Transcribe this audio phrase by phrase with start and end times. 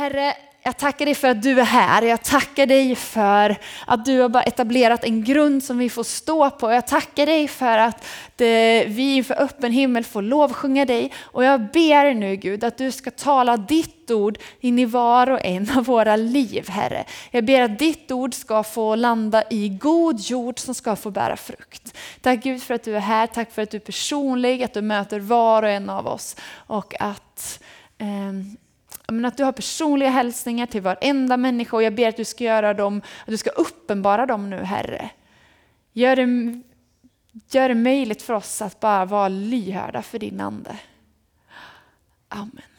[0.00, 2.02] Herre, jag tackar dig för att du är här.
[2.02, 6.72] Jag tackar dig för att du har etablerat en grund som vi får stå på.
[6.72, 11.12] Jag tackar dig för att det, vi inför öppen himmel får lovsjunga dig.
[11.20, 15.44] Och jag ber nu Gud att du ska tala ditt ord in i var och
[15.44, 17.04] en av våra liv, Herre.
[17.30, 21.36] Jag ber att ditt ord ska få landa i god jord som ska få bära
[21.36, 21.96] frukt.
[22.20, 23.26] Tack Gud för att du är här.
[23.26, 26.36] Tack för att du är personlig, att du möter var och en av oss.
[26.52, 27.62] Och att
[27.98, 28.32] eh,
[29.10, 32.44] men att du har personliga hälsningar till varenda människa och jag ber att du ska
[32.44, 35.10] göra dem, att du ska uppenbara dem nu Herre.
[35.92, 36.60] Gör det,
[37.50, 40.76] gör det möjligt för oss att bara vara lyhörda för din Ande.
[42.28, 42.69] Amen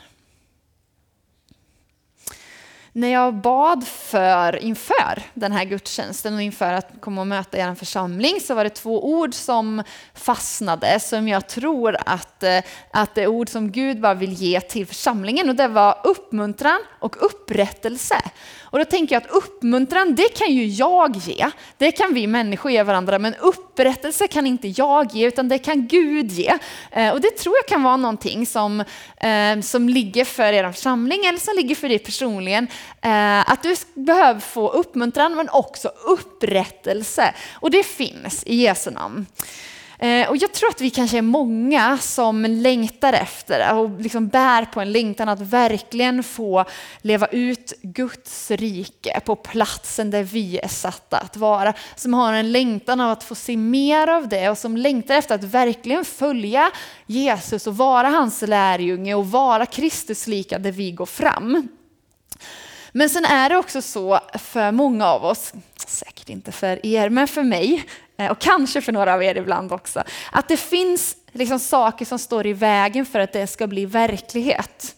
[2.94, 7.76] när jag bad för inför den här gudstjänsten och inför att komma och möta er
[7.76, 9.84] församling så var det två ord som
[10.14, 12.59] fastnade som jag tror att, eh,
[12.91, 16.80] att det är ord som Gud bara vill ge till församlingen och det var uppmuntran
[17.00, 18.22] och upprättelse.
[18.72, 21.48] Och då tänker jag att uppmuntran, det kan ju jag ge.
[21.78, 25.88] Det kan vi människor ge varandra, men upprättelse kan inte jag ge, utan det kan
[25.88, 26.58] Gud ge.
[26.92, 28.80] Eh, och det tror jag kan vara någonting som,
[29.17, 32.67] eh, som ligger för er församling, eller som ligger för dig personligen.
[33.01, 37.33] Eh, att du behöver få uppmuntran, men också upprättelse.
[37.53, 39.25] Och det finns i Jesu namn.
[40.01, 44.65] Eh, och jag tror att vi kanske är många som längtar efter och liksom bär
[44.65, 46.65] på en längtan att verkligen få
[47.02, 51.73] leva ut Guds rike på platsen där vi är satta att vara.
[51.95, 55.35] Som har en längtan av att få se mer av det och som längtar efter
[55.35, 56.71] att verkligen följa
[57.05, 61.67] Jesus och vara hans lärjunge och vara Kristuslika där vi går fram.
[62.92, 65.53] Men sen är det också så för många av oss,
[65.88, 67.83] säkert inte för er, men för mig,
[68.17, 72.20] eh, och kanske för några av er ibland också, att det finns liksom saker som
[72.20, 74.95] står i vägen för att det ska bli verklighet.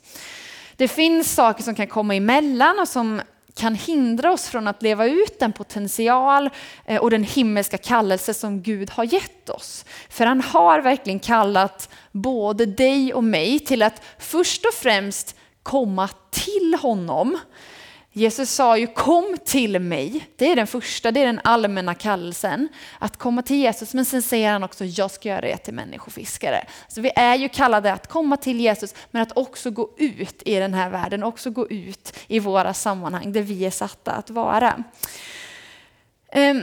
[0.76, 3.22] Det finns saker som kan komma emellan och som
[3.56, 6.50] kan hindra oss från att leva ut den potential
[6.86, 9.86] eh, och den himmelska kallelse som Gud har gett oss.
[10.10, 16.10] För han har verkligen kallat både dig och mig till att först och främst komma
[16.32, 17.40] till honom
[18.16, 20.28] Jesus sa ju kom till mig.
[20.36, 22.70] Det är den första, det är den allmänna kallelsen.
[23.00, 26.66] Att komma till Jesus, men sen säger han också jag ska göra det till människofiskare.
[26.88, 30.56] Så vi är ju kallade att komma till Jesus, men att också gå ut i
[30.56, 34.84] den här världen, också gå ut i våra sammanhang där vi är satta att vara.
[36.32, 36.62] Ehm,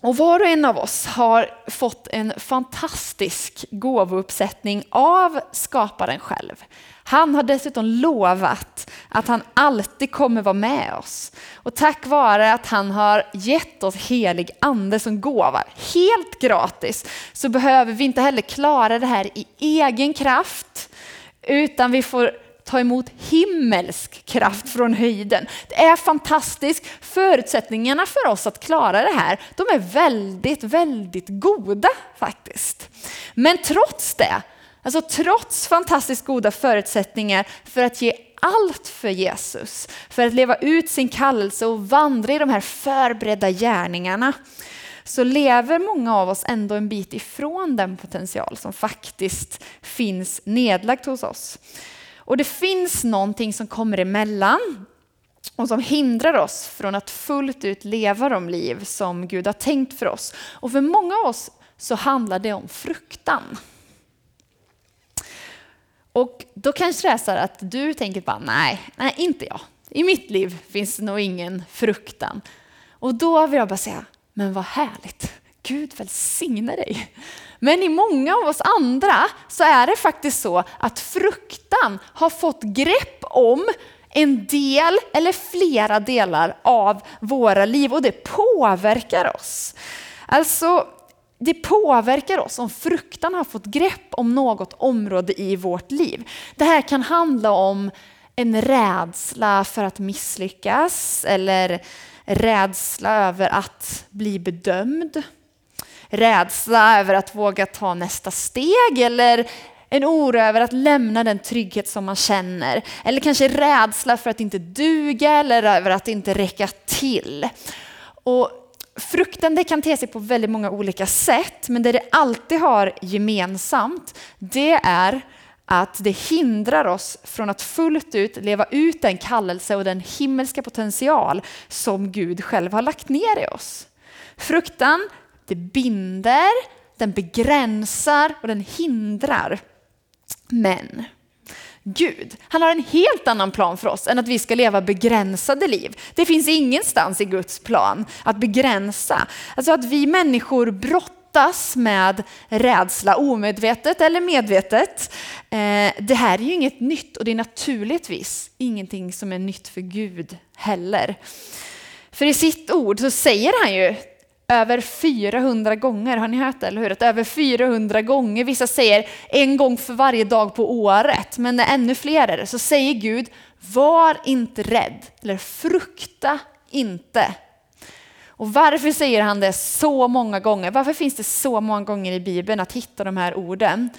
[0.00, 6.64] och var och en av oss har fått en fantastisk gåvouppsättning av skaparen själv.
[7.04, 11.32] Han har dessutom lovat att han alltid kommer vara med oss.
[11.54, 17.48] Och tack vare att han har gett oss helig ande som gåva, helt gratis, så
[17.48, 20.94] behöver vi inte heller klara det här i egen kraft,
[21.42, 22.30] utan vi får
[22.68, 25.46] ta emot himmelsk kraft från höjden.
[25.68, 26.86] Det är fantastiskt.
[27.00, 32.90] Förutsättningarna för oss att klara det här, de är väldigt, väldigt goda faktiskt.
[33.34, 34.42] Men trots det
[34.82, 38.12] Alltså trots fantastiskt goda förutsättningar för att ge
[38.42, 43.50] allt för Jesus, för att leva ut sin kallelse och vandra i de här förberedda
[43.50, 44.32] gärningarna,
[45.04, 51.06] så lever många av oss ändå en bit ifrån den potential som faktiskt finns nedlagt
[51.06, 51.58] hos oss.
[52.28, 54.86] Och det finns någonting som kommer emellan
[55.56, 59.98] och som hindrar oss från att fullt ut leva de liv som Gud har tänkt
[59.98, 60.34] för oss.
[60.38, 63.42] Och för många av oss så handlar det om fruktan.
[66.12, 69.60] Och då kanske det är så att du tänker bara, nej, nej inte jag.
[69.90, 72.40] I mitt liv finns det nog ingen fruktan.
[72.90, 75.32] Och då vill jag bara säga, men vad härligt.
[75.62, 77.12] Gud välsigne dig.
[77.58, 82.62] Men i många av oss andra så är det faktiskt så att fruktan har fått
[82.62, 83.68] grepp om
[84.10, 89.74] en del eller flera delar av våra liv och det påverkar oss.
[90.26, 90.86] Alltså
[91.38, 96.28] det påverkar oss om fruktan har fått grepp om något område i vårt liv.
[96.56, 97.90] Det här kan handla om
[98.36, 101.82] en rädsla för att misslyckas eller
[102.24, 105.22] rädsla över att bli bedömd.
[106.08, 109.50] Rädsla över att våga ta nästa steg eller
[109.90, 112.82] en oro över att lämna den trygghet som man känner.
[113.04, 117.48] Eller kanske rädsla för att inte duga eller över att inte räcka till.
[118.24, 118.50] Och
[118.96, 122.92] frukten det kan te sig på väldigt många olika sätt, men det det alltid har
[123.02, 125.20] gemensamt, det är
[125.64, 130.62] att det hindrar oss från att fullt ut leva ut den kallelse och den himmelska
[130.62, 133.86] potential som Gud själv har lagt ner i oss.
[134.36, 135.08] Fruktan,
[135.48, 136.50] det binder,
[136.98, 139.60] den begränsar och den hindrar.
[140.48, 141.04] Men
[141.94, 145.66] Gud, han har en helt annan plan för oss än att vi ska leva begränsade
[145.66, 145.96] liv.
[146.14, 149.26] Det finns ingenstans i Guds plan att begränsa.
[149.56, 155.14] Alltså att vi människor brottas med rädsla, omedvetet eller medvetet.
[155.50, 159.68] Eh, det här är ju inget nytt och det är naturligtvis ingenting som är nytt
[159.68, 161.14] för Gud heller.
[162.10, 163.94] För i sitt ord så säger han ju
[164.52, 166.66] över 400 gånger, har ni hört det?
[166.66, 166.92] Eller hur?
[166.92, 171.62] Att över 400 gånger, vissa säger en gång för varje dag på året, men det
[171.62, 173.30] är ännu fler är det så säger Gud,
[173.74, 176.38] var inte rädd, eller frukta
[176.70, 177.34] inte.
[178.26, 180.70] Och varför säger han det så många gånger?
[180.70, 183.90] Varför finns det så många gånger i Bibeln att hitta de här orden?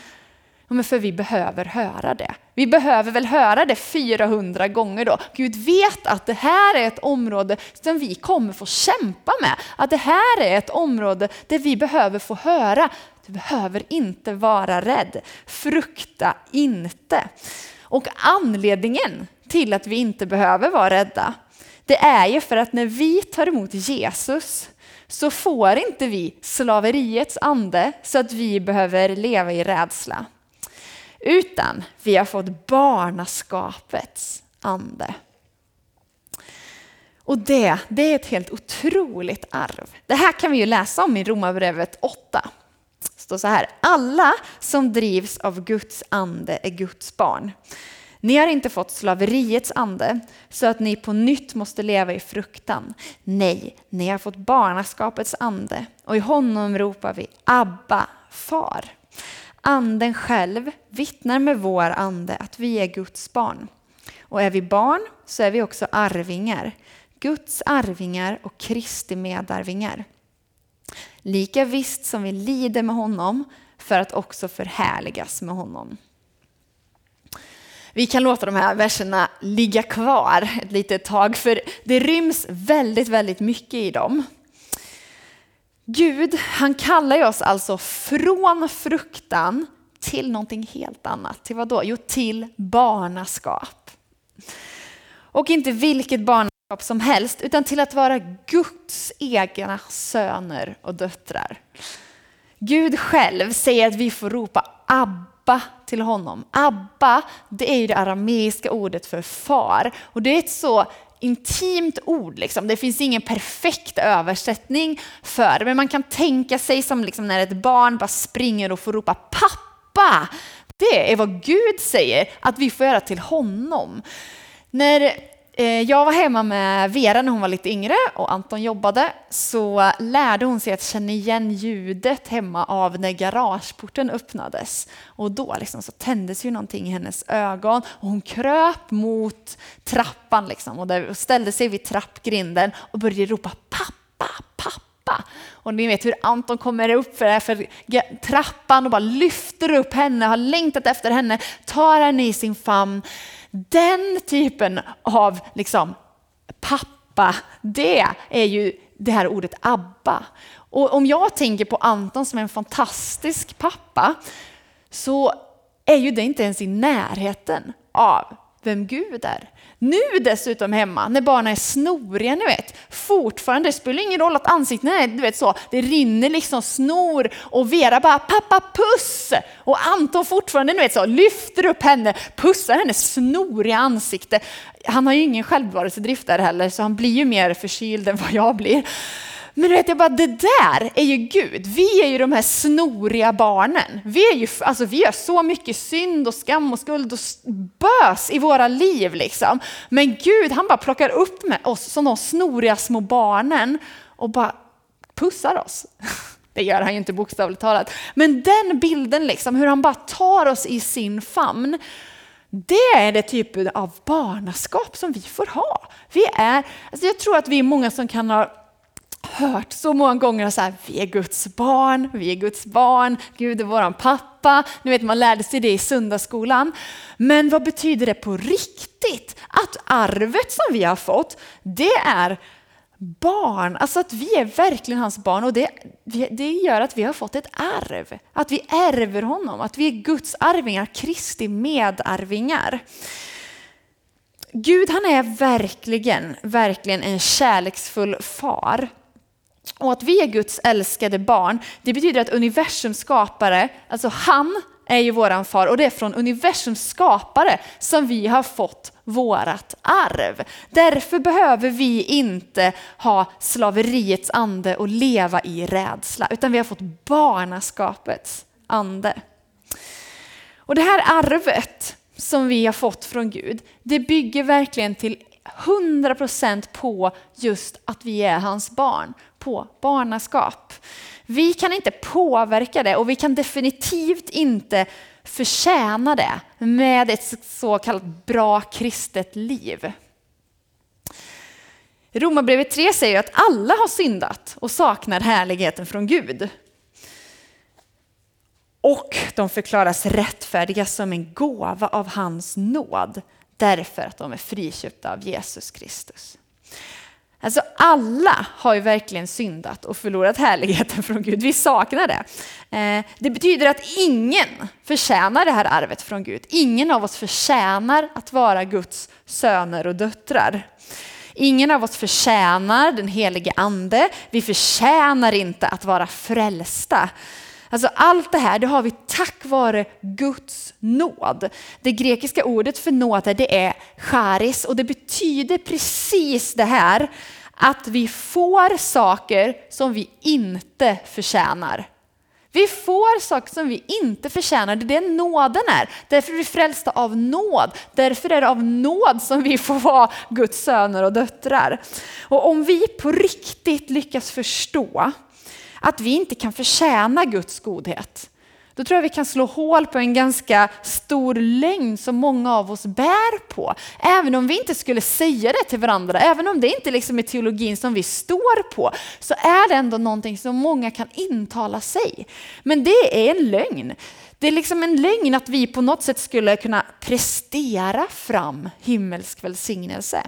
[0.71, 2.35] Men för vi behöver höra det.
[2.53, 5.17] Vi behöver väl höra det 400 gånger då.
[5.35, 9.55] Gud vet att det här är ett område som vi kommer få kämpa med.
[9.75, 12.89] Att det här är ett område där vi behöver få höra.
[13.25, 15.21] Du behöver inte vara rädd.
[15.45, 17.23] Frukta inte.
[17.81, 21.33] Och anledningen till att vi inte behöver vara rädda,
[21.85, 24.69] det är ju för att när vi tar emot Jesus
[25.07, 30.25] så får inte vi slaveriets ande så att vi behöver leva i rädsla
[31.19, 35.13] utan vi har fått barnaskapets ande.
[37.23, 39.89] Och det, det är ett helt otroligt arv.
[40.07, 42.49] Det här kan vi ju läsa om i Romarbrevet 8.
[42.99, 47.51] Det står så här, alla som drivs av Guds ande är Guds barn.
[48.21, 50.19] Ni har inte fått slaveriets ande
[50.49, 52.93] så att ni på nytt måste leva i fruktan.
[53.23, 58.85] Nej, ni har fått barnaskapets ande och i honom ropar vi Abba, far.
[59.61, 63.67] Anden själv vittnar med vår ande att vi är Guds barn.
[64.21, 66.71] Och är vi barn så är vi också arvingar.
[67.19, 70.03] Guds arvingar och Kristi medarvingar.
[71.17, 73.43] Lika visst som vi lider med honom
[73.77, 75.97] för att också förhärligas med honom.
[77.93, 83.07] Vi kan låta de här verserna ligga kvar ett litet tag för det ryms väldigt,
[83.07, 84.23] väldigt mycket i dem.
[85.91, 89.65] Gud, han kallar oss alltså från fruktan
[89.99, 91.43] till någonting helt annat.
[91.43, 91.81] Till vad då?
[91.83, 93.91] Jo, till barnaskap.
[95.11, 101.59] Och inte vilket barnaskap som helst, utan till att vara Guds egna söner och döttrar.
[102.59, 106.43] Gud själv säger att vi får ropa Abba till honom.
[106.51, 109.91] Abba, det är ju det arameiska ordet för far.
[110.01, 110.85] Och det är ett så
[111.21, 112.39] intimt ord.
[112.39, 112.67] Liksom.
[112.67, 117.39] Det finns ingen perfekt översättning för det, men man kan tänka sig som liksom när
[117.39, 120.27] ett barn bara springer och får ropa pappa.
[120.77, 124.01] Det är vad Gud säger att vi får göra till honom.
[124.71, 125.13] När
[125.59, 129.91] Eh, jag var hemma med Vera när hon var lite yngre och Anton jobbade, så
[129.99, 134.87] lärde hon sig att känna igen ljudet hemma av när garageporten öppnades.
[135.05, 140.47] Och då liksom så tändes ju någonting i hennes ögon och hon kröp mot trappan
[140.47, 145.23] liksom och ställde sig vid trappgrinden och började ropa pappa, pappa.
[145.51, 147.67] Och ni vet hur Anton kommer upp för, för
[148.21, 153.01] trappan och bara lyfter upp henne, har längtat efter henne, tar henne i sin famn.
[153.51, 155.95] Den typen av liksom,
[156.59, 160.25] pappa, det är ju det här ordet Abba.
[160.53, 164.15] Och om jag tänker på Anton som en fantastisk pappa
[164.89, 165.33] så
[165.85, 169.49] är ju det inte ens i närheten av vem Gud är.
[169.81, 174.51] Nu dessutom hemma, när barnen är snoriga, ni vet, fortfarande, det spelar ingen roll att
[174.51, 179.33] ansiktet är, du vet så, det rinner liksom snor och Vera bara pappa puss!
[179.57, 184.39] Och Anton fortfarande, ni vet så, lyfter upp henne, pussar hennes snoriga ansikte.
[184.85, 188.31] Han har ju ingen självbevarelsedrift där heller, så han blir ju mer förkyld än vad
[188.31, 188.83] jag blir.
[189.59, 191.67] Men du vet, jag bara, det där är ju Gud.
[191.67, 194.01] Vi är ju de här snoriga barnen.
[194.05, 197.19] Vi, är ju, alltså, vi har så mycket synd och skam och skuld och
[197.79, 199.13] bös i våra liv.
[199.13, 199.59] Liksom.
[199.89, 204.55] Men Gud, han bara plockar upp med oss som de snoriga små barnen och bara
[205.15, 205.85] pussar oss.
[206.53, 207.91] Det gör han ju inte bokstavligt talat.
[208.13, 211.77] Men den bilden, liksom, hur han bara tar oss i sin famn.
[212.49, 215.89] Det är det typ av barnaskap som vi får ha.
[216.13, 218.58] Vi är, alltså jag tror att vi är många som kan ha
[219.31, 223.61] hört så många gånger så här, vi är Guds barn, vi är Guds barn, Gud
[223.61, 224.63] är våran pappa.
[224.83, 226.71] Ni vet, man lärde sig det i söndagsskolan.
[227.17, 229.39] Men vad betyder det på riktigt?
[229.47, 232.37] Att arvet som vi har fått, det är
[233.19, 235.69] barn, alltså att vi är verkligen hans barn och det,
[236.31, 238.19] det gör att vi har fått ett arv.
[238.33, 242.79] Att vi ärver honom, att vi är Guds arvingar, Kristi medarvingar.
[244.53, 248.89] Gud han är verkligen, verkligen en kärleksfull far.
[249.77, 254.97] Och att vi är Guds älskade barn, det betyder att universums skapare, alltså han är
[254.97, 260.43] ju våran far och det är från universums skapare som vi har fått vårat arv.
[260.69, 267.05] Därför behöver vi inte ha slaveriets ande och leva i rädsla, utan vi har fått
[267.05, 269.13] barnaskapets ande.
[270.57, 276.67] Och det här arvet som vi har fått från Gud, det bygger verkligen till 100%
[276.71, 280.73] på just att vi är hans barn, på barnaskap.
[281.25, 284.85] Vi kan inte påverka det och vi kan definitivt inte
[285.23, 289.91] förtjäna det med ett så kallat bra kristet liv.
[292.11, 296.49] Romarbrevet 3 säger att alla har syndat och saknar härligheten från Gud.
[298.81, 303.21] Och de förklaras rättfärdiga som en gåva av hans nåd
[303.59, 306.37] därför att de är friköpta av Jesus Kristus.
[307.41, 311.41] Alltså alla har ju verkligen syndat och förlorat härligheten från Gud.
[311.41, 312.23] Vi saknar det.
[312.77, 314.47] Eh, det betyder att ingen
[314.83, 316.45] förtjänar det här arvet från Gud.
[316.49, 320.67] Ingen av oss förtjänar att vara Guds söner och döttrar.
[321.33, 324.09] Ingen av oss förtjänar den helige ande.
[324.29, 327.09] Vi förtjänar inte att vara frälsta.
[327.69, 331.49] Alltså allt det här det har vi tack vare Guds nåd.
[331.81, 337.11] Det grekiska ordet för nåd det är charis och det betyder precis det här
[337.53, 341.89] att vi får saker som vi inte förtjänar.
[342.51, 345.89] Vi får saker som vi inte förtjänar, det är det nåden är.
[346.09, 347.71] Därför är vi frälsta av nåd.
[347.95, 351.81] Därför är det av nåd som vi får vara Guds söner och döttrar.
[352.21, 355.11] Och om vi på riktigt lyckas förstå
[355.81, 358.29] att vi inte kan förtjäna Guds godhet,
[358.79, 362.71] då tror jag vi kan slå hål på en ganska stor lögn som många av
[362.71, 363.73] oss bär på.
[363.99, 367.23] Även om vi inte skulle säga det till varandra, även om det inte liksom är
[367.23, 372.25] teologin som vi står på, så är det ändå någonting som många kan intala sig.
[372.63, 373.95] Men det är en lögn.
[374.39, 379.43] Det är liksom en lögn att vi på något sätt skulle kunna prestera fram himmelsk
[379.43, 380.23] välsignelse.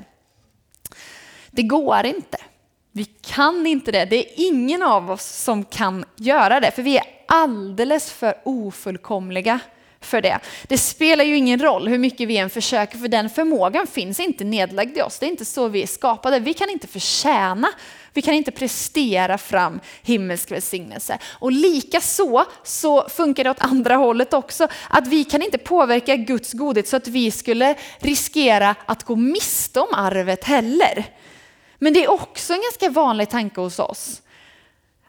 [1.51, 2.37] Det går inte.
[2.91, 4.05] Vi kan inte det.
[4.05, 9.59] Det är ingen av oss som kan göra det, för vi är alldeles för ofullkomliga
[9.99, 10.39] för det.
[10.63, 14.43] Det spelar ju ingen roll hur mycket vi än försöker, för den förmågan finns inte
[14.43, 15.19] nedlagd i oss.
[15.19, 16.39] Det är inte så vi är skapade.
[16.39, 17.67] Vi kan inte förtjäna,
[18.13, 21.17] vi kan inte prestera fram himmelsk välsignelse.
[21.25, 24.67] Och lika så, så funkar det åt andra hållet också.
[24.89, 29.79] Att vi kan inte påverka Guds godhet så att vi skulle riskera att gå miste
[29.79, 31.05] om arvet heller.
[31.83, 34.21] Men det är också en ganska vanlig tanke hos oss.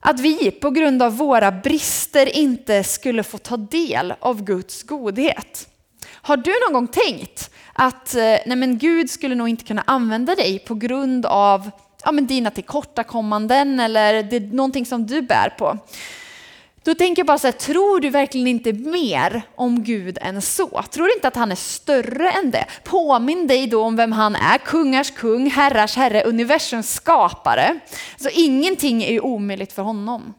[0.00, 5.68] Att vi på grund av våra brister inte skulle få ta del av Guds godhet.
[6.10, 10.34] Har du någon gång tänkt att eh, nej men Gud skulle nog inte kunna använda
[10.34, 11.70] dig på grund av
[12.04, 15.78] ja men dina tillkortakommanden eller det är någonting som du bär på?
[16.84, 20.82] Då tänker jag bara så här, tror du verkligen inte mer om Gud än så?
[20.90, 22.66] Tror du inte att han är större än det?
[22.84, 27.78] Påminn dig då om vem han är, kungars kung, herrars herre, universums skapare.
[28.16, 30.34] Så ingenting är ju omöjligt för honom.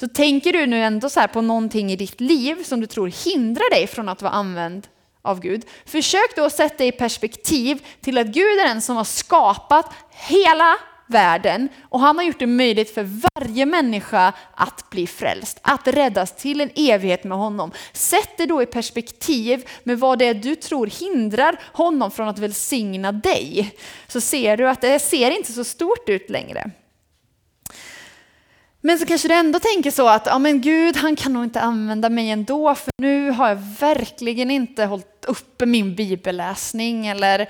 [0.00, 3.70] Så tänker du nu ändå så på någonting i ditt liv som du tror hindrar
[3.70, 4.86] dig från att vara använd
[5.22, 5.64] av Gud.
[5.86, 9.92] Försök då att sätta dig i perspektiv till att Gud är den som har skapat
[10.10, 15.88] hela världen och han har gjort det möjligt för varje människa att bli frälst, att
[15.88, 17.72] räddas till en evighet med honom.
[17.92, 22.38] Sätt det då i perspektiv med vad det är du tror hindrar honom från att
[22.38, 23.74] välsigna dig.
[24.06, 26.70] Så ser du att det ser inte så stort ut längre.
[28.80, 31.60] Men så kanske du ändå tänker så att ja, men Gud han kan nog inte
[31.60, 37.48] använda mig ändå för nu har jag verkligen inte hållit uppe min bibelläsning eller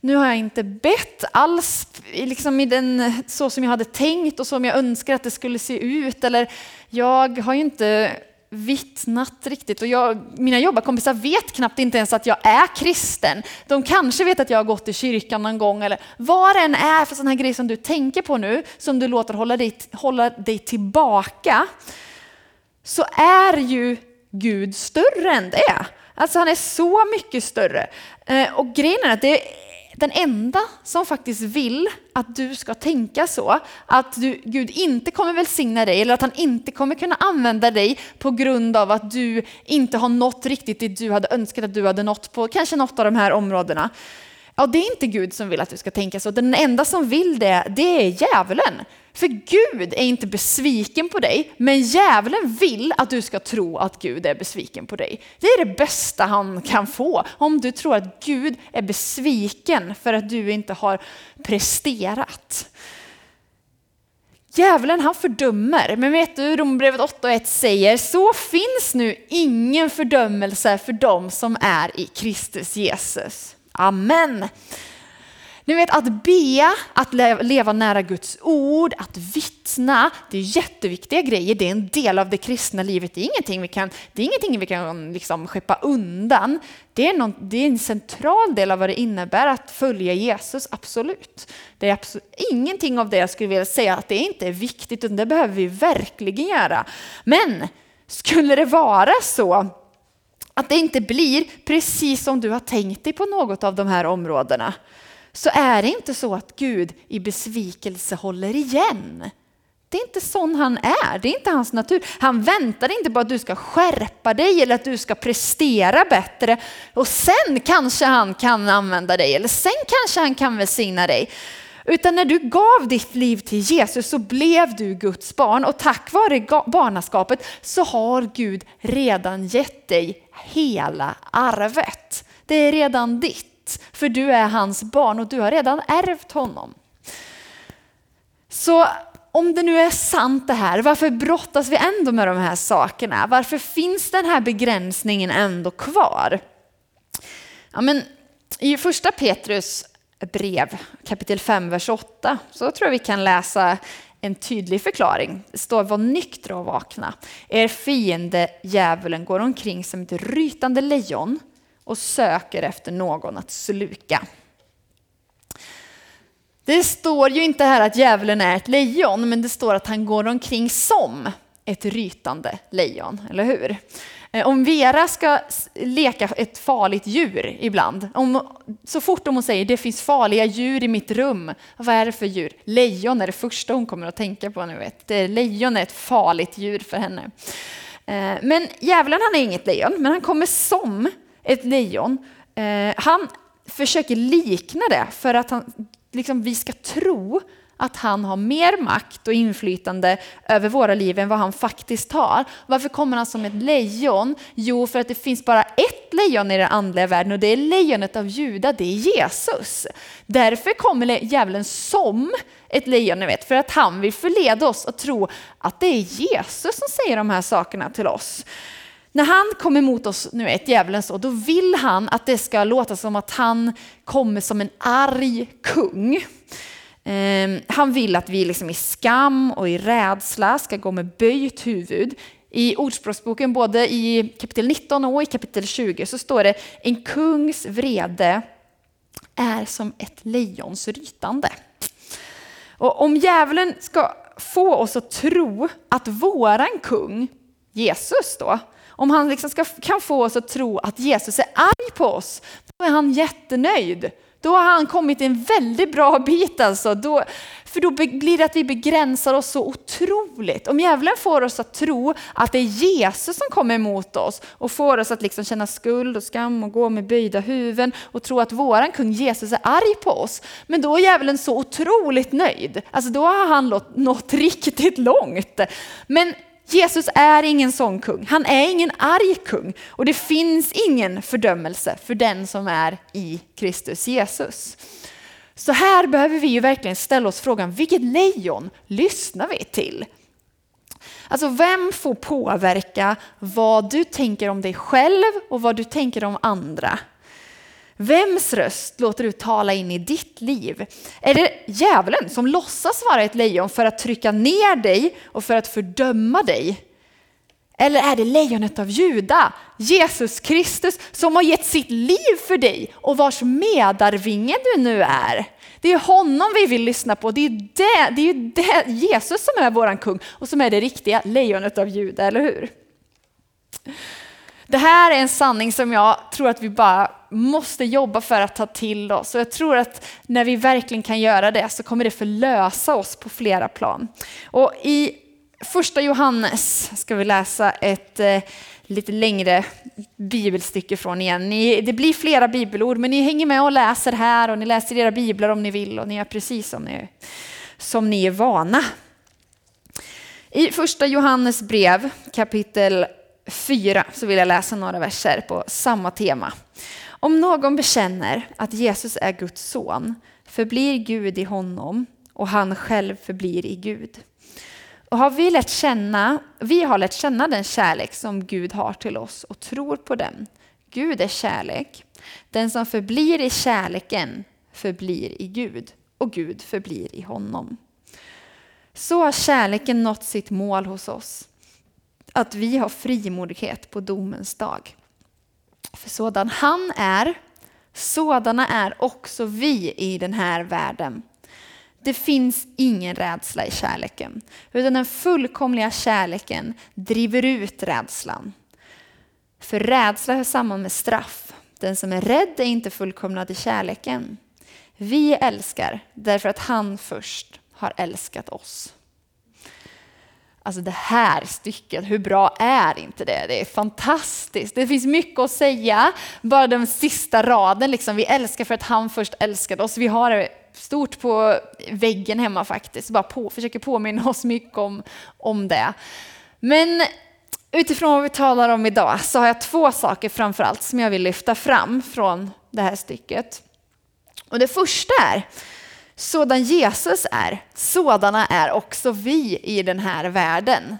[0.00, 4.46] nu har jag inte bett alls liksom i den, så som jag hade tänkt och
[4.46, 6.24] som jag önskar att det skulle se ut.
[6.24, 6.50] Eller
[6.90, 8.16] jag har ju inte
[8.50, 13.42] vittnat riktigt och jag, mina jobbarkompisar vet knappt inte ens att jag är kristen.
[13.66, 16.74] De kanske vet att jag har gått i kyrkan någon gång eller vad det än
[16.74, 19.78] är för sån här grej som du tänker på nu, som du låter hålla dig,
[19.92, 21.66] hålla dig tillbaka,
[22.84, 23.96] så är ju
[24.30, 25.86] Gud större än det.
[26.14, 27.86] Alltså han är så mycket större.
[28.26, 29.40] Eh, och grejen är att det
[29.98, 35.32] den enda som faktiskt vill att du ska tänka så, att du, Gud inte kommer
[35.32, 39.42] välsigna dig eller att han inte kommer kunna använda dig på grund av att du
[39.64, 42.98] inte har nått riktigt det du hade önskat att du hade nått på kanske något
[42.98, 43.90] av de här områdena.
[44.58, 46.30] Ja, det är inte Gud som vill att du ska tänka så.
[46.30, 48.74] Den enda som vill det, det är djävulen.
[49.12, 54.02] För Gud är inte besviken på dig, men djävulen vill att du ska tro att
[54.02, 55.20] Gud är besviken på dig.
[55.40, 60.12] Det är det bästa han kan få, om du tror att Gud är besviken för
[60.12, 60.98] att du inte har
[61.42, 62.68] presterat.
[64.54, 69.90] Djävulen han fördömer, men vet du Rombrevet 8 och 1 säger så finns nu ingen
[69.90, 73.54] fördömelse för dem som är i Kristus Jesus.
[73.78, 74.48] Amen.
[75.64, 81.54] Ni vet att be, att leva nära Guds ord, att vittna, det är jätteviktiga grejer.
[81.54, 83.14] Det är en del av det kristna livet.
[83.14, 86.60] Det är ingenting vi kan, det är ingenting vi kan liksom skeppa undan.
[86.92, 90.68] Det är, någon, det är en central del av vad det innebär att följa Jesus,
[90.70, 91.52] absolut.
[91.78, 95.04] Det är absolut, ingenting av det jag skulle vilja säga att det inte är viktigt,
[95.04, 96.84] utan det behöver vi verkligen göra.
[97.24, 97.68] Men
[98.06, 99.66] skulle det vara så
[100.58, 104.04] att det inte blir precis som du har tänkt dig på något av de här
[104.06, 104.74] områdena,
[105.32, 109.30] så är det inte så att Gud i besvikelse håller igen.
[109.88, 112.02] Det är inte sån han är, det är inte hans natur.
[112.18, 116.56] Han väntar inte på att du ska skärpa dig eller att du ska prestera bättre
[116.94, 121.30] och sen kanske han kan använda dig eller sen kanske han kan välsigna dig.
[121.84, 126.12] Utan när du gav ditt liv till Jesus så blev du Guds barn och tack
[126.12, 132.24] vare barnaskapet så har Gud redan gett dig hela arvet.
[132.46, 133.48] Det är redan ditt
[133.92, 136.74] för du är hans barn och du har redan ärvt honom.
[138.48, 138.86] Så
[139.32, 143.26] om det nu är sant det här, varför brottas vi ändå med de här sakerna?
[143.26, 146.40] Varför finns den här begränsningen ändå kvar?
[147.72, 148.02] Ja, men
[148.58, 149.84] I första Petrus
[150.32, 153.78] brev, kapitel 5, vers 8, så tror jag vi kan läsa
[154.20, 155.44] en tydlig förklaring.
[155.52, 157.14] Det står var nyktra och vakna.
[157.48, 161.40] Er fiende djävulen går omkring som ett rytande lejon
[161.84, 164.26] och söker efter någon att sluka.
[166.64, 170.04] Det står ju inte här att djävulen är ett lejon, men det står att han
[170.04, 171.28] går omkring som
[171.64, 173.76] ett rytande lejon, eller hur?
[174.32, 175.38] Eh, om Vera ska
[175.74, 178.46] leka ett farligt djur ibland, om,
[178.84, 182.26] så fort hon säger det finns farliga djur i mitt rum, vad är det för
[182.26, 182.52] djur?
[182.64, 184.78] Lejon är det första hon kommer att tänka på nu.
[184.78, 185.10] Vet.
[185.10, 187.30] Eh, lejon är ett farligt djur för henne.
[188.06, 191.10] Eh, men djävulen han är inget lejon, men han kommer som
[191.42, 192.18] ett lejon.
[192.96, 193.28] Han
[193.66, 195.72] försöker likna det för att han,
[196.12, 197.40] liksom, vi ska tro
[197.80, 202.44] att han har mer makt och inflytande över våra liv än vad han faktiskt har.
[202.66, 204.34] Varför kommer han som ett lejon?
[204.54, 207.56] Jo, för att det finns bara ett lejon i den andliga världen och det är
[207.56, 209.86] lejonet av Juda, det är Jesus.
[210.26, 212.32] Därför kommer djävulen som
[212.68, 216.20] ett lejon, ni vet, för att han vill förleda oss att tro att det är
[216.20, 218.44] Jesus som säger de här sakerna till oss.
[219.12, 222.64] När han kommer mot oss, nu ett djävulen så, då vill han att det ska
[222.64, 223.72] låta som att han
[224.04, 226.24] kommer som en arg kung.
[227.10, 231.66] Ehm, han vill att vi liksom i skam och i rädsla ska gå med böjt
[231.66, 232.14] huvud.
[232.50, 237.66] I Ordspråksboken, både i kapitel 19 och i kapitel 20, så står det en kungs
[237.66, 238.42] vrede
[239.34, 241.50] är som ett lejons rytande.
[242.78, 247.28] Och om djävulen ska få oss att tro att våran kung,
[247.72, 251.90] Jesus då, om han liksom ska, kan få oss att tro att Jesus är arg
[251.94, 252.42] på oss,
[252.78, 254.10] då är han jättenöjd.
[254.40, 256.94] Då har han kommit en väldigt bra bit alltså.
[256.94, 257.22] Då,
[257.64, 260.68] för då blir det att vi begränsar oss så otroligt.
[260.68, 264.72] Om djävulen får oss att tro att det är Jesus som kommer emot oss och
[264.72, 268.40] får oss att liksom känna skuld och skam och gå med böjda huvuden och tro
[268.40, 270.42] att våran kung Jesus är arg på oss.
[270.66, 272.82] Men då är djävulen så otroligt nöjd.
[272.90, 275.60] Alltså då har han nått riktigt långt.
[276.06, 276.34] Men
[276.74, 278.26] Jesus är ingen sån kung.
[278.26, 283.40] Han är ingen arg kung och det finns ingen fördömelse för den som är i
[283.56, 284.76] Kristus Jesus.
[285.54, 290.04] Så här behöver vi ju verkligen ställa oss frågan, vilket lejon lyssnar vi till?
[291.28, 296.38] Alltså vem får påverka vad du tänker om dig själv och vad du tänker om
[296.42, 296.98] andra?
[298.00, 300.86] Vems röst låter du tala in i ditt liv?
[301.20, 305.54] Är det djävulen som låtsas vara ett lejon för att trycka ner dig och för
[305.54, 306.84] att fördöma dig?
[307.78, 312.92] Eller är det lejonet av Juda, Jesus Kristus, som har gett sitt liv för dig
[312.94, 315.44] och vars medarvinge du nu är?
[315.80, 317.30] Det är honom vi vill lyssna på.
[317.30, 318.34] Det är, det, det är
[318.84, 322.40] det, Jesus som är våran kung och som är det riktiga lejonet av Juda, eller
[322.40, 322.70] hur?
[324.70, 328.56] Det här är en sanning som jag tror att vi bara måste jobba för att
[328.56, 329.34] ta till oss.
[329.34, 333.16] Och jag tror att när vi verkligen kan göra det så kommer det förlösa oss
[333.16, 334.08] på flera plan.
[334.44, 335.12] Och i
[335.64, 338.42] första Johannes ska vi läsa ett eh,
[338.82, 339.64] lite längre
[340.16, 341.50] bibelstycke från igen.
[341.50, 344.98] Ni, det blir flera bibelord, men ni hänger med och läser här och ni läser
[344.98, 347.08] era biblar om ni vill och ni gör precis som ni,
[347.78, 348.84] som ni är vana.
[350.50, 353.06] I första Johannes brev kapitel
[353.48, 356.52] 4 så vill jag läsa några verser på samma tema.
[357.08, 363.16] Om någon bekänner att Jesus är Guds son förblir Gud i honom och han själv
[363.16, 364.18] förblir i Gud.
[365.10, 369.16] Och har vi lärt känna, vi har lärt känna den kärlek som Gud har till
[369.16, 370.46] oss och tror på den.
[370.90, 372.04] Gud är kärlek.
[372.50, 377.76] Den som förblir i kärleken förblir i Gud och Gud förblir i honom.
[378.94, 381.48] Så har kärleken nått sitt mål hos oss,
[382.40, 384.96] att vi har frimodighet på domens dag.
[385.92, 387.34] För sådan han är,
[387.92, 391.22] sådana är också vi i den här världen.
[392.02, 394.40] Det finns ingen rädsla i kärleken,
[394.72, 398.52] utan den fullkomliga kärleken driver ut rädslan.
[399.60, 401.52] För rädsla hör samman med straff.
[401.78, 404.36] Den som är rädd är inte fullkomnad i kärleken.
[404.96, 408.94] Vi älskar därför att han först har älskat oss.
[410.68, 413.44] Alltså det här stycket, hur bra är inte det?
[413.48, 414.74] Det är fantastiskt.
[414.74, 416.12] Det finns mycket att säga.
[416.42, 419.98] Bara den sista raden, liksom, vi älskar för att han först älskade oss.
[419.98, 423.10] Vi har det stort på väggen hemma faktiskt.
[423.10, 425.02] Bara på, försöker påminna oss mycket om,
[425.38, 425.92] om det.
[426.60, 427.02] Men
[427.72, 431.22] utifrån vad vi talar om idag så har jag två saker framförallt som jag vill
[431.22, 433.62] lyfta fram från det här stycket.
[434.48, 435.42] Och det första är
[436.18, 440.98] sådan Jesus är, sådana är också vi i den här världen.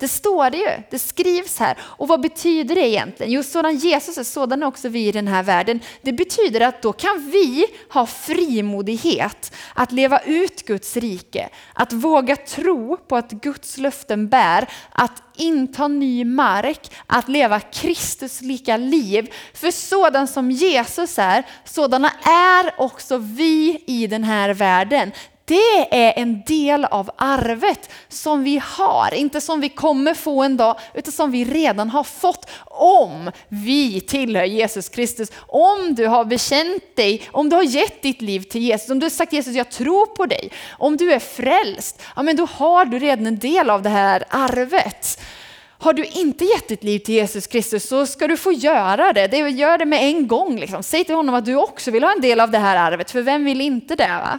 [0.00, 1.78] Det står det ju, det skrivs här.
[1.80, 3.32] Och vad betyder det egentligen?
[3.32, 5.80] Jo, sådan Jesus är, sådan är också vi i den här världen.
[6.02, 12.36] Det betyder att då kan vi ha frimodighet att leva ut Guds rike, att våga
[12.36, 19.32] tro på att Guds löften bär, att inta ny mark, att leva Kristus lika liv.
[19.54, 25.12] För sådan som Jesus är, sådana är också vi i den här världen.
[25.48, 30.56] Det är en del av arvet som vi har, inte som vi kommer få en
[30.56, 35.28] dag, utan som vi redan har fått om vi tillhör Jesus Kristus.
[35.46, 39.04] Om du har bekänt dig, om du har gett ditt liv till Jesus, om du
[39.04, 42.84] har sagt Jesus jag tror på dig, om du är frälst, ja men då har
[42.84, 45.20] du redan en del av det här arvet.
[45.80, 49.26] Har du inte gett ditt liv till Jesus Kristus så ska du få göra det.
[49.26, 50.60] det gör det med en gång.
[50.60, 50.82] Liksom.
[50.82, 53.22] Säg till honom att du också vill ha en del av det här arvet, för
[53.22, 54.08] vem vill inte det?
[54.08, 54.38] Va?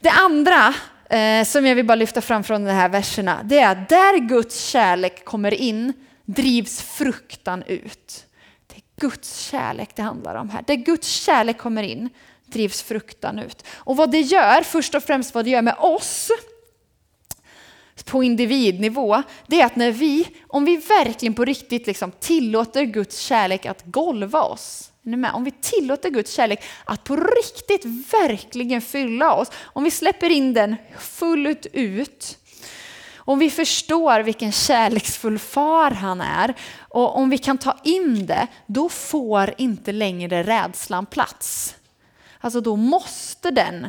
[0.00, 0.74] Det andra
[1.10, 4.18] eh, som jag vill bara lyfta fram från de här verserna, det är att där
[4.18, 5.92] Guds kärlek kommer in
[6.24, 8.26] drivs fruktan ut.
[8.66, 10.64] Det är Guds kärlek det handlar om här.
[10.66, 12.08] Där Guds kärlek kommer in
[12.46, 13.66] drivs fruktan ut.
[13.76, 16.30] Och vad det gör, först och främst vad det gör med oss,
[18.04, 23.18] på individnivå, det är att när vi, om vi verkligen på riktigt liksom tillåter Guds
[23.18, 24.89] kärlek att golva oss,
[25.34, 30.52] om vi tillåter Guds kärlek att på riktigt verkligen fylla oss, om vi släpper in
[30.54, 32.38] den fullt ut,
[33.16, 38.46] om vi förstår vilken kärleksfull far han är och om vi kan ta in det,
[38.66, 41.76] då får inte längre rädslan plats.
[42.40, 43.86] Alltså då måste den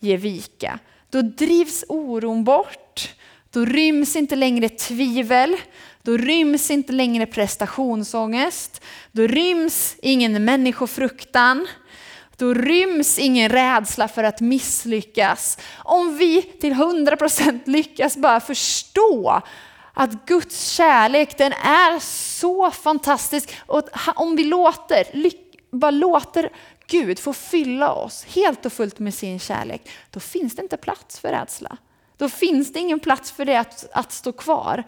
[0.00, 0.78] ge vika.
[1.10, 3.14] Då drivs oron bort.
[3.50, 5.56] Då ryms inte längre tvivel.
[6.02, 8.84] Då ryms inte längre prestationsångest.
[9.12, 11.66] Då ryms ingen människofruktan.
[12.36, 15.58] Då ryms ingen rädsla för att misslyckas.
[15.78, 19.42] Om vi till 100% lyckas bara förstå
[19.94, 23.56] att Guds kärlek den är så fantastisk.
[23.66, 25.04] Och om vi låter,
[25.70, 26.50] bara låter
[26.86, 31.18] Gud få fylla oss helt och fullt med sin kärlek, då finns det inte plats
[31.18, 31.76] för rädsla.
[32.16, 34.84] Då finns det ingen plats för det att, att stå kvar.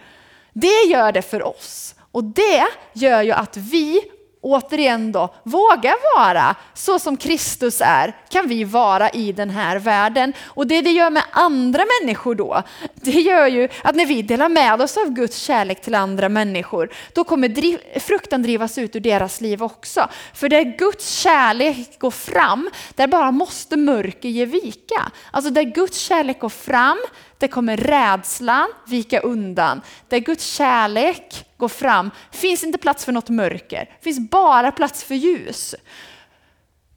[0.52, 1.94] Det gör det för oss.
[2.12, 4.02] Och det gör ju att vi
[4.42, 10.32] återigen då vågar vara så som Kristus är, kan vi vara i den här världen.
[10.44, 12.62] Och det det gör med andra människor då,
[12.94, 16.92] det gör ju att när vi delar med oss av Guds kärlek till andra människor,
[17.12, 20.08] då kommer driv, fruktan drivas ut ur deras liv också.
[20.34, 25.12] För där Guds kärlek går fram, där bara måste mörker ge vika.
[25.30, 26.98] Alltså där Guds kärlek går fram,
[27.42, 29.80] där kommer rädslan vika undan.
[30.08, 35.14] Där Guds kärlek går fram finns inte plats för något mörker, finns bara plats för
[35.14, 35.74] ljus.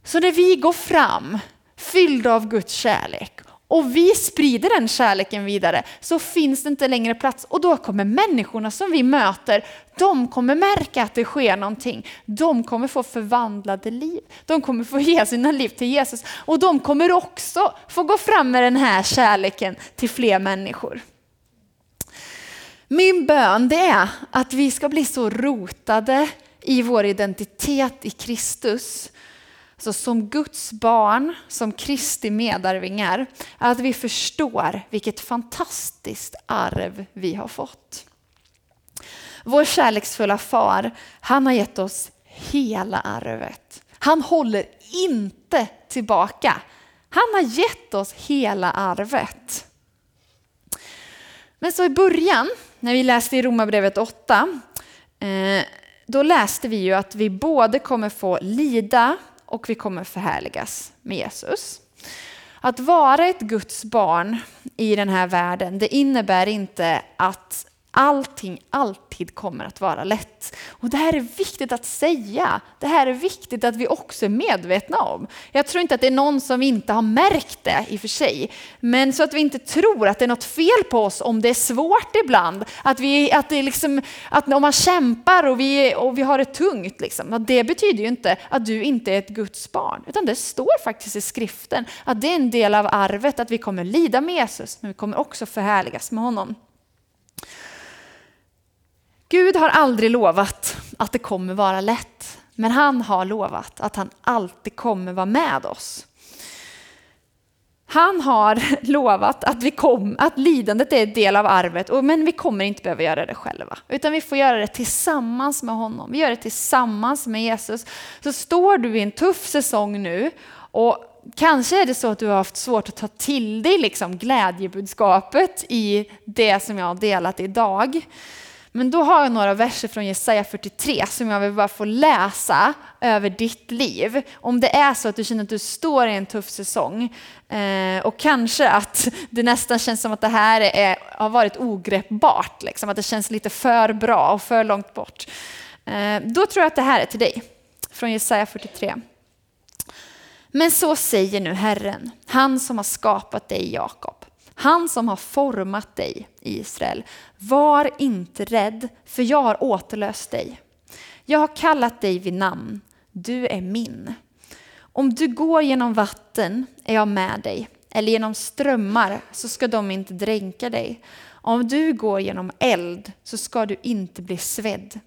[0.03, 1.39] Så när vi går fram
[1.77, 7.15] fyllda av Guds kärlek och vi sprider den kärleken vidare så finns det inte längre
[7.15, 9.65] plats och då kommer människorna som vi möter,
[9.97, 12.07] de kommer märka att det sker någonting.
[12.25, 14.21] De kommer få förvandlade liv.
[14.45, 18.51] De kommer få ge sina liv till Jesus och de kommer också få gå fram
[18.51, 21.01] med den här kärleken till fler människor.
[22.87, 26.29] Min bön det är att vi ska bli så rotade
[26.61, 29.09] i vår identitet i Kristus
[29.77, 33.25] så som Guds barn, som Kristi medarvingar,
[33.57, 38.05] att vi förstår vilket fantastiskt arv vi har fått.
[39.43, 43.83] Vår kärleksfulla far, han har gett oss hela arvet.
[43.99, 44.65] Han håller
[45.07, 46.61] inte tillbaka.
[47.09, 49.65] Han har gett oss hela arvet.
[51.59, 54.47] Men så i början, när vi läste i Romarbrevet 8,
[55.19, 55.65] eh,
[56.07, 59.17] då läste vi ju att vi både kommer få lida
[59.55, 61.81] och vi kommer förhärligas med Jesus.
[62.61, 64.37] Att vara ett Guds barn
[64.77, 67.65] i den här världen, det innebär inte att
[67.95, 70.55] allting alltid kommer att vara lätt.
[70.67, 72.61] Och det här är viktigt att säga.
[72.79, 75.27] Det här är viktigt att vi också är medvetna om.
[75.51, 78.07] Jag tror inte att det är någon som inte har märkt det i och för
[78.07, 78.51] sig.
[78.79, 81.49] Men så att vi inte tror att det är något fel på oss om det
[81.49, 82.65] är svårt ibland.
[82.83, 86.45] Att, vi, att, det liksom, att om man kämpar och vi, och vi har det
[86.45, 90.03] tungt, liksom, det betyder ju inte att du inte är ett Guds barn.
[90.07, 93.57] Utan det står faktiskt i skriften att det är en del av arvet att vi
[93.57, 96.55] kommer lida med Jesus, men vi kommer också förhärligas med honom.
[99.29, 104.09] Gud har aldrig lovat att det kommer vara lätt, men han har lovat att han
[104.21, 106.07] alltid kommer vara med oss.
[107.87, 112.31] Han har lovat att, vi kom, att lidandet är en del av arvet, men vi
[112.31, 113.77] kommer inte behöva göra det själva.
[113.87, 116.11] Utan vi får göra det tillsammans med honom.
[116.11, 117.85] Vi gör det tillsammans med Jesus.
[118.23, 120.31] Så står du i en tuff säsong nu
[120.71, 120.97] och
[121.35, 125.65] kanske är det så att du har haft svårt att ta till dig liksom glädjebudskapet
[125.69, 128.01] i det som jag har delat idag.
[128.75, 132.73] Men då har jag några verser från Jesaja 43 som jag vill bara få läsa
[133.01, 134.21] över ditt liv.
[134.33, 137.15] Om det är så att du känner att du står i en tuff säsong
[137.49, 142.63] eh, och kanske att det nästan känns som att det här är, har varit ogreppbart,
[142.63, 145.27] liksom, att det känns lite för bra och för långt bort.
[145.85, 147.43] Eh, då tror jag att det här är till dig,
[147.91, 148.95] från Jesaja 43.
[150.47, 154.14] Men så säger nu Herren, han som har skapat dig Jakob.
[154.55, 157.03] Han som har format dig, Israel.
[157.37, 160.61] Var inte rädd, för jag har återlöst dig.
[161.25, 162.81] Jag har kallat dig vid namn.
[163.11, 164.13] Du är min.
[164.77, 169.91] Om du går genom vatten är jag med dig, eller genom strömmar så ska de
[169.91, 171.01] inte dränka dig.
[171.27, 174.99] Om du går genom eld så ska du inte bli svedd.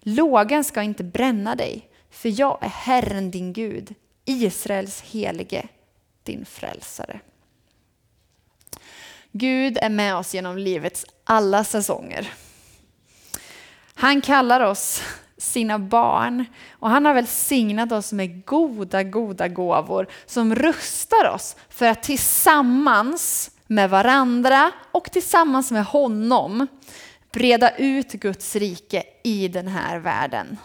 [0.00, 5.68] Lågan ska inte bränna dig, för jag är Herren din Gud, Israels helige,
[6.22, 7.20] din frälsare.
[9.32, 12.32] Gud är med oss genom livets alla säsonger.
[13.94, 15.02] Han kallar oss
[15.38, 21.86] sina barn och han har välsignat oss med goda, goda gåvor som rustar oss för
[21.86, 26.66] att tillsammans med varandra och tillsammans med honom
[27.32, 30.56] breda ut Guds rike i den här världen.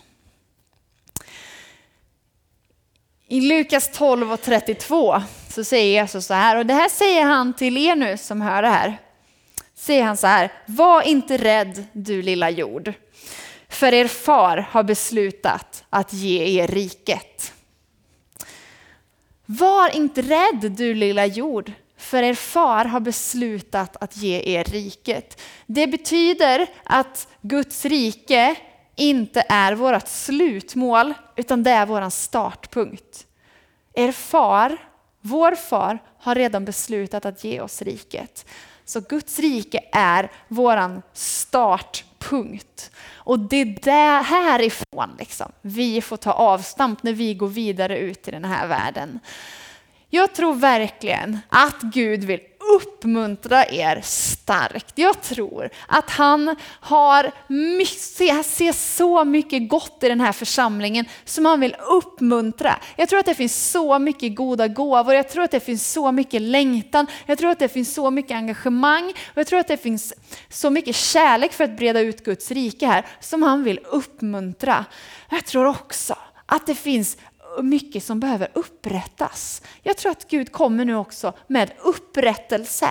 [3.27, 5.21] I Lukas 12 och 32
[5.53, 8.61] så säger Jesus så här, och det här säger han till er nu som hör
[8.61, 8.97] det här.
[9.75, 12.93] Säger han så här, var inte rädd du lilla jord,
[13.69, 17.53] för er far har beslutat att ge er riket.
[19.45, 25.41] Var inte rädd du lilla jord, för er far har beslutat att ge er riket.
[25.65, 28.55] Det betyder att Guds rike
[28.95, 33.25] inte är vårt slutmål, utan det är vår startpunkt.
[33.93, 34.77] Er far,
[35.25, 38.45] vår far, har redan beslutat att ge oss riket.
[38.85, 42.91] Så Guds rike är vår startpunkt.
[43.15, 48.27] Och det är där härifrån liksom, vi får ta avstamp när vi går vidare ut
[48.27, 49.19] i den här världen.
[50.09, 52.39] Jag tror verkligen att Gud vill
[52.75, 54.91] uppmuntra er starkt.
[54.95, 61.45] Jag tror att han har mycket, ser så mycket gott i den här församlingen som
[61.45, 62.79] han vill uppmuntra.
[62.95, 66.11] Jag tror att det finns så mycket goda gåvor, jag tror att det finns så
[66.11, 69.77] mycket längtan, jag tror att det finns så mycket engagemang och jag tror att det
[69.77, 70.13] finns
[70.49, 74.85] så mycket kärlek för att breda ut Guds rike här som han vill uppmuntra.
[75.29, 77.17] Jag tror också att det finns
[77.61, 79.61] mycket som behöver upprättas.
[79.81, 82.89] Jag tror att Gud kommer nu också med upprättelse.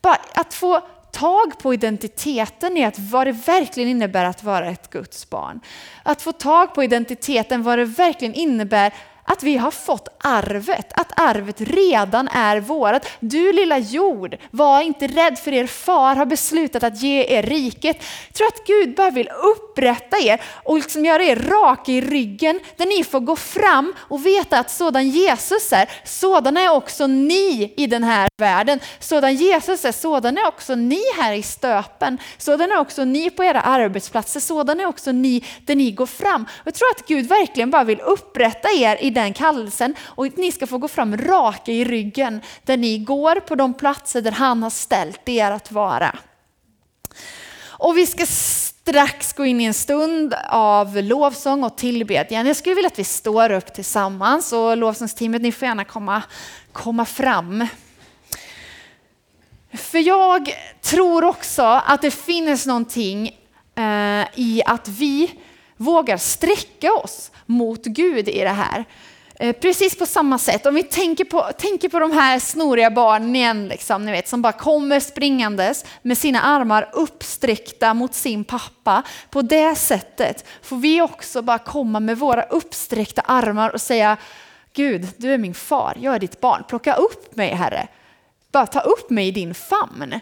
[0.00, 0.80] Bara att få
[1.12, 5.60] tag på identiteten i att vad det verkligen innebär att vara ett Guds barn.
[6.02, 11.20] Att få tag på identiteten vad det verkligen innebär att vi har fått arvet, att
[11.20, 13.08] arvet redan är vårat.
[13.20, 17.96] Du lilla jord, var inte rädd för er far har beslutat att ge er riket.
[18.28, 22.60] Jag tror att Gud bara vill upprätta er och liksom göra er raka i ryggen
[22.76, 27.74] där ni får gå fram och veta att sådan Jesus är, sådan är också ni
[27.76, 28.80] i den här världen.
[28.98, 32.18] Sådan Jesus är, sådan är också ni här i stöpen.
[32.38, 36.46] Sådan är också ni på era arbetsplatser, sådan är också ni där ni går fram.
[36.64, 40.66] Jag tror att Gud verkligen bara vill upprätta er i den kallelsen och ni ska
[40.66, 44.70] få gå fram raka i ryggen där ni går på de platser där han har
[44.70, 46.16] ställt er att vara.
[47.62, 52.46] Och vi ska strax gå in i en stund av lovsång och tillbedjan.
[52.46, 56.22] Jag skulle vilja att vi står upp tillsammans och lovsångsteamet, ni får gärna komma,
[56.72, 57.66] komma fram.
[59.72, 60.48] För jag
[60.82, 63.28] tror också att det finns någonting
[63.76, 65.30] eh, i att vi
[65.76, 68.84] vågar sträcka oss mot Gud i det här.
[69.38, 73.36] Eh, precis på samma sätt, om vi tänker på, tänker på de här snoriga barnen
[73.36, 79.02] igen, liksom, ni vet, som bara kommer springandes med sina armar uppsträckta mot sin pappa.
[79.30, 84.16] På det sättet får vi också bara komma med våra uppsträckta armar och säga
[84.72, 86.64] Gud, du är min far, jag är ditt barn.
[86.68, 87.86] Plocka upp mig Herre.
[88.52, 90.20] Bara ta upp mig i din famn.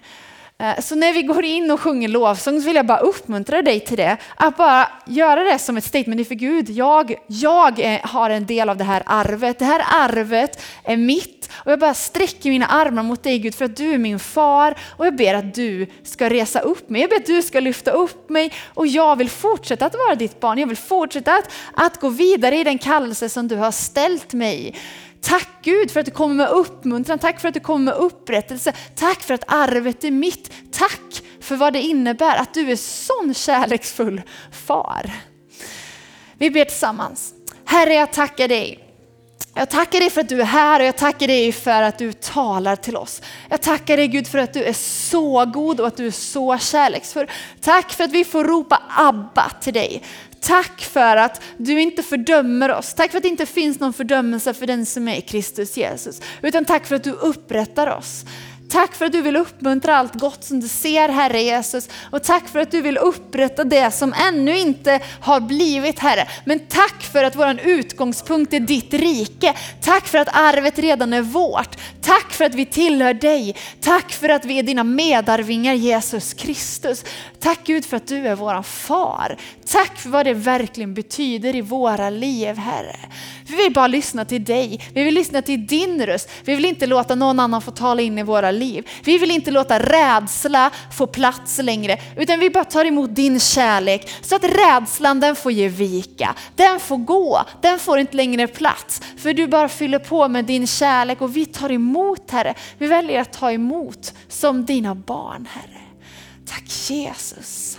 [0.59, 3.81] Eh, så när vi går in och sjunger lovsång så vill jag bara uppmuntra dig
[3.81, 4.17] till det.
[4.37, 6.71] Att bara göra det som ett statement inför Gud.
[6.71, 9.59] Jag, jag eh, har en del av det här arvet.
[9.59, 11.51] Det här arvet är mitt.
[11.55, 14.79] Och jag bara sträcker mina armar mot dig Gud för att du är min far.
[14.97, 17.01] Och jag ber att du ska resa upp mig.
[17.01, 18.53] Jag ber att du ska lyfta upp mig.
[18.75, 20.59] Och jag vill fortsätta att vara ditt barn.
[20.59, 24.75] Jag vill fortsätta att, att gå vidare i den kallelse som du har ställt mig.
[25.23, 28.73] Tack Gud för att du kommer med uppmuntran, tack för att du kommer med upprättelse,
[28.95, 33.35] tack för att arvet är mitt, tack för vad det innebär att du är sån
[33.35, 34.23] kärleksfull
[34.67, 35.11] far.
[36.39, 37.35] Vi ber tillsammans.
[37.65, 38.79] Herre, jag tackar dig.
[39.55, 42.13] Jag tackar dig för att du är här och jag tackar dig för att du
[42.13, 43.23] talar till oss.
[43.49, 46.59] Jag tackar dig Gud för att du är så god och att du är så
[46.59, 47.31] kärleksfull.
[47.61, 50.03] Tack för att vi får ropa Abba till dig.
[50.43, 52.95] Tack för att du inte fördömer oss.
[52.95, 56.21] Tack för att det inte finns någon fördömelse för den som är Kristus Jesus.
[56.43, 58.25] Utan tack för att du upprättar oss.
[58.73, 61.89] Tack för att du vill uppmuntra allt gott som du ser Herre Jesus.
[62.11, 66.29] Och tack för att du vill upprätta det som ännu inte har blivit Herre.
[66.45, 69.55] Men tack för att vår utgångspunkt är ditt rike.
[69.81, 71.77] Tack för att arvet redan är vårt.
[72.01, 73.57] Tack för att vi tillhör dig.
[73.81, 77.05] Tack för att vi är dina medarvingar Jesus Kristus.
[77.41, 79.37] Tack Gud för att du är våran far.
[79.67, 82.97] Tack för vad det verkligen betyder i våra liv Herre.
[83.47, 84.81] Vi vill bara lyssna till dig.
[84.95, 86.31] Vi vill lyssna till din röst.
[86.45, 88.62] Vi vill inte låta någon annan få tala in i våra liv.
[89.05, 94.11] Vi vill inte låta rädsla få plats längre, utan vi bara tar emot din kärlek
[94.23, 96.35] så att rädslan den får ge vika.
[96.57, 99.03] Den får gå, den får inte längre plats.
[99.17, 102.55] För du bara fyller på med din kärlek och vi tar emot Herre.
[102.79, 105.81] Vi väljer att ta emot som dina barn Herre.
[106.47, 107.79] Tack Jesus.